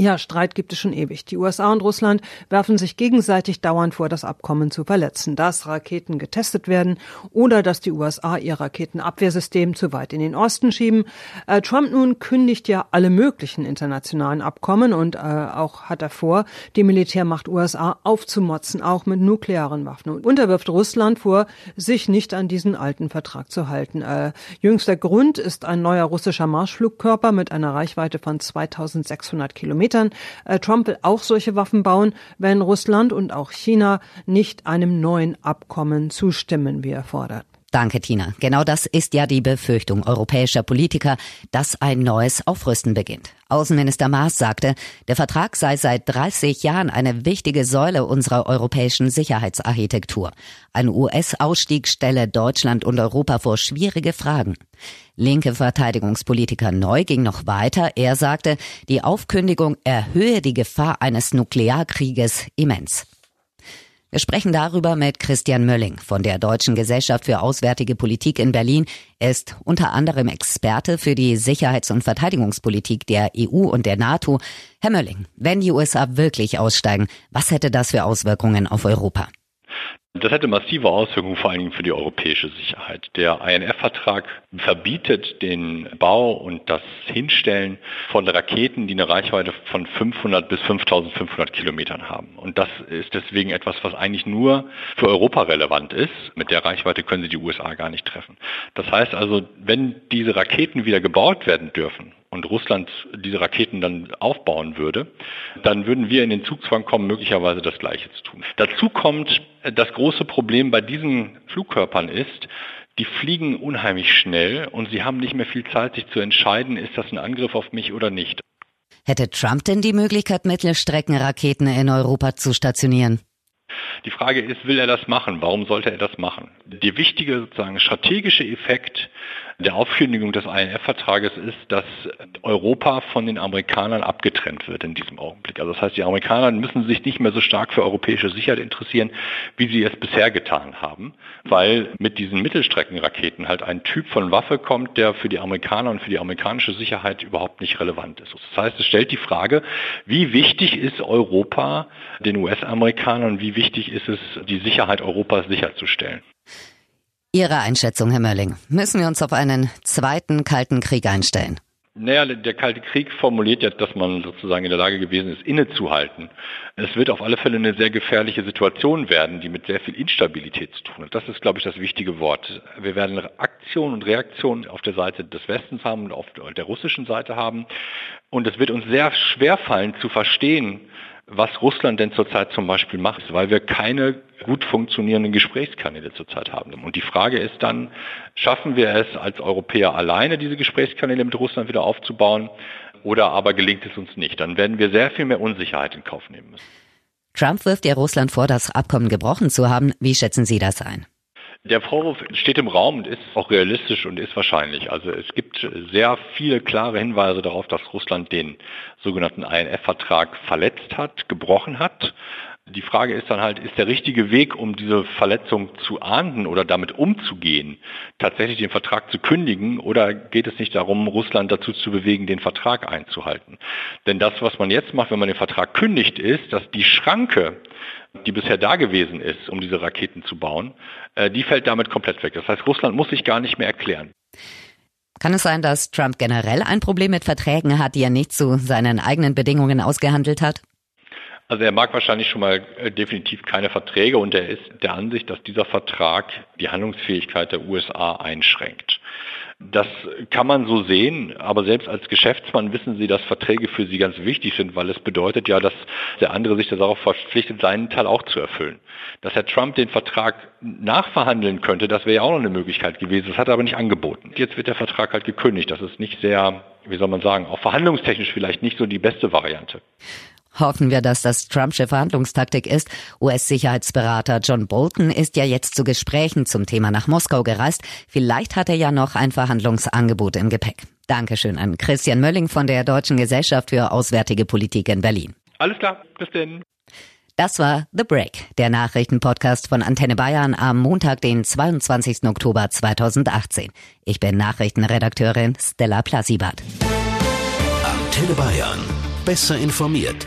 Ja, 0.00 0.16
Streit 0.16 0.54
gibt 0.54 0.72
es 0.72 0.78
schon 0.78 0.92
ewig. 0.92 1.24
Die 1.24 1.36
USA 1.36 1.72
und 1.72 1.82
Russland 1.82 2.22
werfen 2.50 2.78
sich 2.78 2.96
gegenseitig 2.96 3.60
dauernd 3.60 3.96
vor, 3.96 4.08
das 4.08 4.22
Abkommen 4.22 4.70
zu 4.70 4.84
verletzen, 4.84 5.34
dass 5.34 5.66
Raketen 5.66 6.20
getestet 6.20 6.68
werden 6.68 6.98
oder 7.32 7.64
dass 7.64 7.80
die 7.80 7.90
USA 7.90 8.36
ihr 8.36 8.60
Raketenabwehrsystem 8.60 9.74
zu 9.74 9.92
weit 9.92 10.12
in 10.12 10.20
den 10.20 10.36
Osten 10.36 10.70
schieben. 10.70 11.04
Äh, 11.48 11.62
Trump 11.62 11.90
nun 11.90 12.20
kündigt 12.20 12.68
ja 12.68 12.86
alle 12.92 13.10
möglichen 13.10 13.64
internationalen 13.64 14.40
Abkommen 14.40 14.92
und 14.92 15.16
äh, 15.16 15.18
auch 15.18 15.86
hat 15.86 16.00
er 16.00 16.10
vor, 16.10 16.44
die 16.76 16.84
Militärmacht 16.84 17.48
USA 17.48 17.98
aufzumotzen, 18.04 18.80
auch 18.82 19.04
mit 19.04 19.20
nuklearen 19.20 19.84
Waffen 19.84 20.10
und 20.10 20.24
unterwirft 20.24 20.68
Russland 20.68 21.18
vor, 21.18 21.48
sich 21.74 22.08
nicht 22.08 22.34
an 22.34 22.46
diesen 22.46 22.76
alten 22.76 23.10
Vertrag 23.10 23.50
zu 23.50 23.68
halten. 23.68 24.02
Äh, 24.02 24.30
jüngster 24.60 24.94
Grund 24.94 25.38
ist 25.38 25.64
ein 25.64 25.82
neuer 25.82 26.04
russischer 26.04 26.46
Marschflugkörper 26.46 27.32
mit 27.32 27.50
einer 27.50 27.74
Reichweite 27.74 28.20
von 28.20 28.38
2600 28.38 29.56
Kilometern. 29.56 29.87
Kilometern. 29.88 30.10
Äh, 30.44 30.58
Trump 30.58 30.86
will 30.86 30.98
auch 31.02 31.22
solche 31.22 31.54
Waffen 31.54 31.82
bauen, 31.82 32.14
wenn 32.38 32.60
Russland 32.60 33.12
und 33.12 33.32
auch 33.32 33.50
China 33.52 34.00
nicht 34.26 34.66
einem 34.66 35.00
neuen 35.00 35.36
Abkommen 35.42 36.10
zustimmen, 36.10 36.84
wie 36.84 36.90
er 36.90 37.04
fordert. 37.04 37.46
Danke, 37.70 38.00
Tina. 38.00 38.32
Genau 38.40 38.64
das 38.64 38.86
ist 38.86 39.12
ja 39.12 39.26
die 39.26 39.42
Befürchtung 39.42 40.06
europäischer 40.06 40.62
Politiker, 40.62 41.18
dass 41.50 41.78
ein 41.82 41.98
neues 42.00 42.46
Aufrüsten 42.46 42.94
beginnt. 42.94 43.34
Außenminister 43.50 44.08
Maas 44.08 44.38
sagte, 44.38 44.74
der 45.06 45.16
Vertrag 45.16 45.54
sei 45.54 45.76
seit 45.76 46.08
30 46.08 46.62
Jahren 46.62 46.88
eine 46.88 47.26
wichtige 47.26 47.66
Säule 47.66 48.06
unserer 48.06 48.46
europäischen 48.46 49.10
Sicherheitsarchitektur. 49.10 50.30
Ein 50.72 50.88
US-Ausstieg 50.88 51.88
stelle 51.88 52.26
Deutschland 52.26 52.86
und 52.86 52.98
Europa 52.98 53.38
vor 53.38 53.58
schwierige 53.58 54.14
Fragen. 54.14 54.54
Linke 55.16 55.54
Verteidigungspolitiker 55.54 56.72
Neu 56.72 57.04
ging 57.04 57.22
noch 57.22 57.46
weiter. 57.46 57.90
Er 57.96 58.16
sagte, 58.16 58.56
die 58.88 59.04
Aufkündigung 59.04 59.76
erhöhe 59.84 60.40
die 60.40 60.54
Gefahr 60.54 61.02
eines 61.02 61.34
Nuklearkrieges 61.34 62.46
immens. 62.56 63.06
Wir 64.10 64.20
sprechen 64.20 64.54
darüber 64.54 64.96
mit 64.96 65.18
Christian 65.18 65.66
Mölling 65.66 65.98
von 65.98 66.22
der 66.22 66.38
Deutschen 66.38 66.74
Gesellschaft 66.74 67.26
für 67.26 67.40
Auswärtige 67.40 67.94
Politik 67.94 68.38
in 68.38 68.52
Berlin. 68.52 68.86
Er 69.18 69.30
ist 69.30 69.56
unter 69.64 69.92
anderem 69.92 70.28
Experte 70.28 70.96
für 70.96 71.14
die 71.14 71.36
Sicherheits- 71.36 71.90
und 71.90 72.02
Verteidigungspolitik 72.02 73.06
der 73.06 73.32
EU 73.36 73.68
und 73.68 73.84
der 73.84 73.98
NATO. 73.98 74.38
Herr 74.80 74.90
Mölling, 74.90 75.26
wenn 75.36 75.60
die 75.60 75.72
USA 75.72 76.16
wirklich 76.16 76.58
aussteigen, 76.58 77.06
was 77.30 77.50
hätte 77.50 77.70
das 77.70 77.90
für 77.90 78.04
Auswirkungen 78.04 78.66
auf 78.66 78.86
Europa? 78.86 79.28
Das 80.20 80.32
hätte 80.32 80.48
massive 80.48 80.88
Auswirkungen 80.88 81.36
vor 81.36 81.50
allen 81.50 81.60
Dingen 81.60 81.72
für 81.72 81.82
die 81.82 81.92
europäische 81.92 82.48
Sicherheit. 82.48 83.08
Der 83.16 83.40
INF-Vertrag 83.40 84.24
verbietet 84.56 85.42
den 85.42 85.88
Bau 85.98 86.32
und 86.32 86.68
das 86.68 86.82
Hinstellen 87.06 87.78
von 88.10 88.26
Raketen, 88.28 88.86
die 88.86 88.94
eine 88.94 89.08
Reichweite 89.08 89.52
von 89.66 89.86
500 89.86 90.48
bis 90.48 90.60
5500 90.62 91.52
Kilometern 91.52 92.08
haben. 92.08 92.36
Und 92.36 92.58
das 92.58 92.68
ist 92.88 93.14
deswegen 93.14 93.50
etwas, 93.50 93.76
was 93.82 93.94
eigentlich 93.94 94.26
nur 94.26 94.68
für 94.96 95.08
Europa 95.08 95.42
relevant 95.42 95.92
ist. 95.92 96.12
Mit 96.34 96.50
der 96.50 96.64
Reichweite 96.64 97.02
können 97.02 97.22
sie 97.22 97.28
die 97.28 97.36
USA 97.36 97.74
gar 97.74 97.90
nicht 97.90 98.06
treffen. 98.06 98.36
Das 98.74 98.90
heißt 98.90 99.14
also, 99.14 99.42
wenn 99.56 99.96
diese 100.10 100.34
Raketen 100.34 100.84
wieder 100.84 101.00
gebaut 101.00 101.46
werden 101.46 101.72
dürfen, 101.72 102.12
und 102.30 102.48
Russland 102.50 102.90
diese 103.16 103.40
Raketen 103.40 103.80
dann 103.80 104.12
aufbauen 104.18 104.76
würde, 104.76 105.06
dann 105.62 105.86
würden 105.86 106.10
wir 106.10 106.24
in 106.24 106.30
den 106.30 106.44
Zugzwang 106.44 106.84
kommen, 106.84 107.06
möglicherweise 107.06 107.62
das 107.62 107.78
Gleiche 107.78 108.10
zu 108.12 108.22
tun. 108.22 108.44
Dazu 108.56 108.88
kommt, 108.88 109.40
das 109.62 109.92
große 109.92 110.24
Problem 110.24 110.70
bei 110.70 110.80
diesen 110.80 111.38
Flugkörpern 111.48 112.08
ist, 112.08 112.48
die 112.98 113.04
fliegen 113.04 113.56
unheimlich 113.56 114.12
schnell 114.12 114.66
und 114.66 114.90
sie 114.90 115.02
haben 115.02 115.18
nicht 115.18 115.34
mehr 115.34 115.46
viel 115.46 115.64
Zeit, 115.64 115.94
sich 115.94 116.06
zu 116.08 116.20
entscheiden, 116.20 116.76
ist 116.76 116.96
das 116.96 117.10
ein 117.12 117.18
Angriff 117.18 117.54
auf 117.54 117.72
mich 117.72 117.92
oder 117.92 118.10
nicht. 118.10 118.40
Hätte 119.06 119.30
Trump 119.30 119.64
denn 119.64 119.80
die 119.80 119.92
Möglichkeit, 119.92 120.44
Mittelstreckenraketen 120.44 121.66
in 121.66 121.88
Europa 121.88 122.34
zu 122.36 122.52
stationieren? 122.52 123.20
Die 124.04 124.10
Frage 124.10 124.40
ist, 124.40 124.66
will 124.66 124.78
er 124.78 124.86
das 124.86 125.08
machen? 125.08 125.40
Warum 125.40 125.66
sollte 125.66 125.90
er 125.90 125.98
das 125.98 126.18
machen? 126.18 126.50
Der 126.66 126.96
wichtige 126.96 127.40
sozusagen 127.40 127.80
strategische 127.80 128.44
Effekt 128.44 129.08
der 129.60 129.74
Aufkündigung 129.74 130.30
des 130.30 130.44
INF-Vertrages 130.44 131.32
ist, 131.36 131.58
dass 131.66 131.84
Europa 132.42 133.00
von 133.12 133.26
den 133.26 133.38
Amerikanern 133.38 134.04
abgetrennt 134.04 134.68
wird 134.68 134.84
in 134.84 134.94
diesem 134.94 135.18
Augenblick. 135.18 135.58
Also 135.58 135.72
das 135.72 135.82
heißt, 135.82 135.96
die 135.96 136.04
Amerikaner 136.04 136.52
müssen 136.52 136.86
sich 136.86 137.04
nicht 137.04 137.18
mehr 137.18 137.32
so 137.32 137.40
stark 137.40 137.72
für 137.72 137.82
europäische 137.82 138.30
Sicherheit 138.30 138.60
interessieren, 138.60 139.10
wie 139.56 139.66
sie 139.66 139.82
es 139.82 139.96
bisher 139.96 140.30
getan 140.30 140.80
haben, 140.80 141.12
weil 141.42 141.88
mit 141.98 142.18
diesen 142.18 142.40
Mittelstreckenraketen 142.40 143.48
halt 143.48 143.64
ein 143.64 143.82
Typ 143.82 144.06
von 144.06 144.30
Waffe 144.30 144.58
kommt, 144.58 144.96
der 144.96 145.12
für 145.14 145.28
die 145.28 145.40
Amerikaner 145.40 145.90
und 145.90 146.02
für 146.02 146.10
die 146.10 146.20
amerikanische 146.20 146.74
Sicherheit 146.74 147.24
überhaupt 147.24 147.60
nicht 147.60 147.80
relevant 147.80 148.20
ist. 148.20 148.32
Das 148.32 148.64
heißt, 148.64 148.78
es 148.78 148.86
stellt 148.86 149.10
die 149.10 149.16
Frage, 149.16 149.62
wie 150.06 150.32
wichtig 150.32 150.76
ist 150.78 151.00
Europa 151.00 151.88
den 152.20 152.36
US-Amerikanern, 152.36 153.40
wie 153.40 153.56
wichtig 153.56 153.90
ist 153.90 154.08
es, 154.08 154.20
die 154.46 154.58
Sicherheit 154.60 155.02
Europas 155.02 155.48
sicherzustellen? 155.48 156.22
Ihre 157.32 157.58
Einschätzung, 157.58 158.10
Herr 158.10 158.20
Mölling. 158.20 158.56
Müssen 158.70 159.00
wir 159.00 159.06
uns 159.06 159.20
auf 159.20 159.34
einen 159.34 159.68
zweiten 159.84 160.44
Kalten 160.44 160.80
Krieg 160.80 161.04
einstellen? 161.04 161.60
Naja, 161.94 162.24
der 162.24 162.54
Kalte 162.54 162.80
Krieg 162.80 163.12
formuliert 163.12 163.62
ja, 163.62 163.68
dass 163.68 163.94
man 163.94 164.22
sozusagen 164.22 164.64
in 164.64 164.70
der 164.70 164.78
Lage 164.78 164.98
gewesen 164.98 165.32
ist, 165.32 165.42
innezuhalten. 165.42 166.30
Es 166.76 166.96
wird 166.96 167.10
auf 167.10 167.20
alle 167.20 167.36
Fälle 167.36 167.56
eine 167.56 167.74
sehr 167.74 167.90
gefährliche 167.90 168.44
Situation 168.44 169.10
werden, 169.10 169.42
die 169.42 169.50
mit 169.50 169.66
sehr 169.66 169.78
viel 169.80 169.94
Instabilität 169.94 170.74
zu 170.74 170.84
tun 170.84 171.04
hat. 171.04 171.14
Das 171.14 171.28
ist, 171.28 171.42
glaube 171.42 171.58
ich, 171.58 171.64
das 171.64 171.78
wichtige 171.78 172.18
Wort. 172.18 172.62
Wir 172.80 172.94
werden 172.94 173.18
Aktion 173.36 173.92
und 173.92 174.06
Reaktion 174.06 174.66
auf 174.66 174.80
der 174.80 174.94
Seite 174.94 175.22
des 175.22 175.46
Westens 175.48 175.84
haben 175.84 176.04
und 176.04 176.12
auf 176.12 176.26
der 176.56 176.64
russischen 176.64 177.04
Seite 177.04 177.36
haben. 177.36 177.66
Und 178.30 178.46
es 178.46 178.58
wird 178.58 178.70
uns 178.70 178.86
sehr 178.86 179.12
schwer 179.12 179.58
fallen 179.58 179.94
zu 180.00 180.08
verstehen, 180.08 180.80
was 181.28 181.50
Russland 181.60 182.00
denn 182.00 182.12
zurzeit 182.12 182.52
zum 182.52 182.66
Beispiel 182.66 182.98
macht, 182.98 183.32
weil 183.32 183.50
wir 183.50 183.60
keine 183.60 184.14
gut 184.44 184.64
funktionierenden 184.64 185.32
Gesprächskanäle 185.32 186.12
zurzeit 186.14 186.52
haben. 186.52 186.72
Und 186.84 186.96
die 186.96 187.00
Frage 187.00 187.38
ist 187.38 187.56
dann, 187.60 187.90
schaffen 188.34 188.76
wir 188.76 188.94
es 188.94 189.16
als 189.16 189.40
Europäer 189.40 189.94
alleine, 189.94 190.38
diese 190.38 190.56
Gesprächskanäle 190.56 191.24
mit 191.24 191.38
Russland 191.38 191.68
wieder 191.68 191.82
aufzubauen, 191.82 192.50
oder 193.04 193.30
aber 193.30 193.54
gelingt 193.54 193.86
es 193.86 193.96
uns 193.96 194.16
nicht? 194.16 194.40
Dann 194.40 194.56
werden 194.56 194.78
wir 194.78 194.90
sehr 194.90 195.10
viel 195.10 195.24
mehr 195.24 195.40
Unsicherheit 195.40 195.94
in 195.94 196.02
Kauf 196.02 196.28
nehmen 196.30 196.50
müssen. 196.50 196.64
Trump 197.34 197.64
wirft 197.64 197.84
ja 197.84 197.94
Russland 197.94 198.32
vor, 198.32 198.46
das 198.46 198.70
Abkommen 198.70 199.08
gebrochen 199.08 199.50
zu 199.50 199.68
haben. 199.68 199.92
Wie 200.00 200.14
schätzen 200.14 200.44
Sie 200.44 200.58
das 200.58 200.82
ein? 200.82 201.06
Der 201.68 201.82
Vorwurf 201.82 202.24
steht 202.32 202.56
im 202.56 202.68
Raum 202.68 202.98
und 202.98 203.06
ist 203.06 203.20
auch 203.34 203.50
realistisch 203.50 204.06
und 204.06 204.18
ist 204.18 204.34
wahrscheinlich. 204.36 204.90
Also 204.90 205.10
es 205.10 205.28
gibt 205.34 205.66
sehr 205.92 206.16
viele 206.34 206.60
klare 206.60 206.98
Hinweise 206.98 207.42
darauf, 207.42 207.66
dass 207.66 207.92
Russland 207.92 208.32
den 208.32 208.56
sogenannten 209.02 209.42
INF-Vertrag 209.42 210.34
verletzt 210.46 210.96
hat, 210.96 211.28
gebrochen 211.28 211.78
hat. 211.78 212.14
Die 212.74 212.82
Frage 212.82 213.14
ist 213.14 213.30
dann 213.30 213.40
halt, 213.40 213.58
ist 213.58 213.76
der 213.78 213.86
richtige 213.86 214.30
Weg, 214.30 214.54
um 214.54 214.76
diese 214.76 215.04
Verletzung 215.16 215.70
zu 215.86 216.00
ahnden 216.00 216.46
oder 216.46 216.64
damit 216.64 216.92
umzugehen, 216.92 217.78
tatsächlich 218.18 218.58
den 218.58 218.70
Vertrag 218.70 219.10
zu 219.10 219.18
kündigen 219.18 219.78
oder 219.80 220.14
geht 220.14 220.46
es 220.46 220.58
nicht 220.58 220.74
darum, 220.74 221.06
Russland 221.08 221.50
dazu 221.50 221.72
zu 221.72 221.90
bewegen, 221.90 222.26
den 222.26 222.40
Vertrag 222.40 222.90
einzuhalten? 222.90 223.58
Denn 224.06 224.18
das, 224.18 224.34
was 224.40 224.58
man 224.58 224.70
jetzt 224.70 224.94
macht, 224.94 225.10
wenn 225.10 225.18
man 225.18 225.28
den 225.28 225.36
Vertrag 225.36 225.74
kündigt, 225.74 226.18
ist, 226.18 226.52
dass 226.52 226.62
die 226.72 226.84
Schranke, 226.84 227.60
die 228.26 228.32
bisher 228.32 228.58
da 228.58 228.76
gewesen 228.76 229.20
ist, 229.20 229.48
um 229.48 229.60
diese 229.60 229.80
Raketen 229.80 230.24
zu 230.24 230.38
bauen, 230.38 230.74
äh, 231.14 231.30
die 231.30 231.42
fällt 231.42 231.66
damit 231.66 231.90
komplett 231.90 232.22
weg. 232.22 232.34
Das 232.34 232.46
heißt, 232.48 232.66
Russland 232.66 232.96
muss 232.96 233.10
sich 233.10 233.24
gar 233.24 233.40
nicht 233.40 233.58
mehr 233.58 233.66
erklären. 233.68 234.12
Kann 235.20 235.34
es 235.34 235.42
sein, 235.42 235.62
dass 235.62 235.90
Trump 235.90 236.18
generell 236.18 236.62
ein 236.62 236.80
Problem 236.80 237.10
mit 237.10 237.24
Verträgen 237.24 237.78
hat, 237.78 237.94
die 237.94 238.02
er 238.02 238.10
nicht 238.10 238.32
zu 238.32 238.56
seinen 238.58 239.00
eigenen 239.00 239.34
Bedingungen 239.34 239.80
ausgehandelt 239.80 240.42
hat? 240.42 240.62
Also 241.50 241.64
er 241.64 241.72
mag 241.72 241.94
wahrscheinlich 241.94 242.28
schon 242.28 242.42
mal 242.42 242.62
äh, 242.76 242.90
definitiv 242.90 243.42
keine 243.42 243.70
Verträge 243.70 244.18
und 244.18 244.34
er 244.34 244.48
ist 244.48 244.62
der 244.82 244.92
Ansicht, 244.92 245.30
dass 245.30 245.42
dieser 245.42 245.64
Vertrag 245.64 246.30
die 246.60 246.68
Handlungsfähigkeit 246.68 247.52
der 247.52 247.62
USA 247.62 248.16
einschränkt. 248.16 249.00
Das 249.58 249.86
kann 250.30 250.46
man 250.46 250.66
so 250.66 250.84
sehen, 250.84 251.36
aber 251.38 251.64
selbst 251.64 251.88
als 251.88 252.06
Geschäftsmann 252.08 252.72
wissen 252.72 252.96
Sie, 252.96 253.08
dass 253.08 253.22
Verträge 253.22 253.66
für 253.66 253.86
Sie 253.86 253.98
ganz 253.98 254.16
wichtig 254.18 254.54
sind, 254.54 254.76
weil 254.76 254.88
es 254.90 255.00
bedeutet 255.00 255.48
ja, 255.48 255.58
dass 255.58 255.72
der 256.20 256.32
andere 256.32 256.54
sich 256.54 256.68
darauf 256.68 256.98
verpflichtet, 256.98 257.60
seinen 257.60 257.90
Teil 257.90 258.06
auch 258.06 258.22
zu 258.24 258.38
erfüllen. 258.38 258.78
Dass 259.22 259.34
Herr 259.34 259.46
Trump 259.46 259.74
den 259.74 259.88
Vertrag 259.88 260.36
nachverhandeln 260.60 261.60
könnte, 261.60 261.88
das 261.88 262.04
wäre 262.04 262.16
ja 262.16 262.22
auch 262.22 262.30
noch 262.30 262.38
eine 262.38 262.50
Möglichkeit 262.50 263.00
gewesen. 263.00 263.28
Das 263.30 263.38
hat 263.38 263.48
er 263.48 263.54
aber 263.54 263.64
nicht 263.64 263.76
angeboten. 263.76 264.32
Jetzt 264.36 264.56
wird 264.56 264.68
der 264.68 264.76
Vertrag 264.76 265.12
halt 265.12 265.24
gekündigt. 265.24 265.70
Das 265.70 265.80
ist 265.80 265.98
nicht 265.98 266.20
sehr, 266.20 266.62
wie 266.84 266.96
soll 266.98 267.08
man 267.08 267.22
sagen, 267.22 267.46
auch 267.46 267.58
verhandlungstechnisch 267.58 268.32
vielleicht 268.32 268.62
nicht 268.62 268.78
so 268.78 268.86
die 268.86 269.00
beste 269.00 269.32
Variante. 269.32 269.80
Hoffen 270.58 270.90
wir, 270.90 271.00
dass 271.00 271.22
das 271.22 271.48
Trumpsche 271.48 271.86
Verhandlungstaktik 271.86 272.66
ist. 272.66 272.88
US-Sicherheitsberater 273.20 274.40
John 274.42 274.66
Bolton 274.66 275.10
ist 275.10 275.36
ja 275.36 275.44
jetzt 275.44 275.74
zu 275.74 275.84
Gesprächen 275.84 276.46
zum 276.46 276.66
Thema 276.66 276.90
nach 276.90 277.06
Moskau 277.06 277.42
gereist. 277.42 277.82
Vielleicht 278.08 278.56
hat 278.56 278.68
er 278.68 278.76
ja 278.76 278.92
noch 278.92 279.14
ein 279.14 279.32
Verhandlungsangebot 279.32 280.36
im 280.36 280.48
Gepäck. 280.48 280.82
Dankeschön 281.06 281.58
an 281.58 281.78
Christian 281.78 282.20
Mölling 282.20 282.48
von 282.48 282.66
der 282.66 282.84
Deutschen 282.84 283.16
Gesellschaft 283.16 283.70
für 283.70 283.92
Auswärtige 283.92 284.44
Politik 284.44 284.88
in 284.88 285.00
Berlin. 285.00 285.34
Alles 285.58 285.78
klar, 285.78 286.02
bis 286.18 286.28
denn. 286.30 286.62
Das 287.36 287.60
war 287.60 287.86
The 287.92 288.02
Break, 288.02 288.46
der 288.58 288.68
Nachrichtenpodcast 288.68 289.68
von 289.68 289.82
Antenne 289.82 290.16
Bayern 290.16 290.54
am 290.54 290.78
Montag, 290.78 291.20
den 291.20 291.44
22. 291.44 292.24
Oktober 292.24 292.68
2018. 292.68 293.70
Ich 294.04 294.18
bin 294.18 294.36
Nachrichtenredakteurin 294.36 295.54
Stella 295.56 296.02
Plasibat. 296.02 296.62
Antenne 297.84 298.34
Bayern. 298.34 298.80
Besser 299.24 299.56
informiert. 299.56 300.26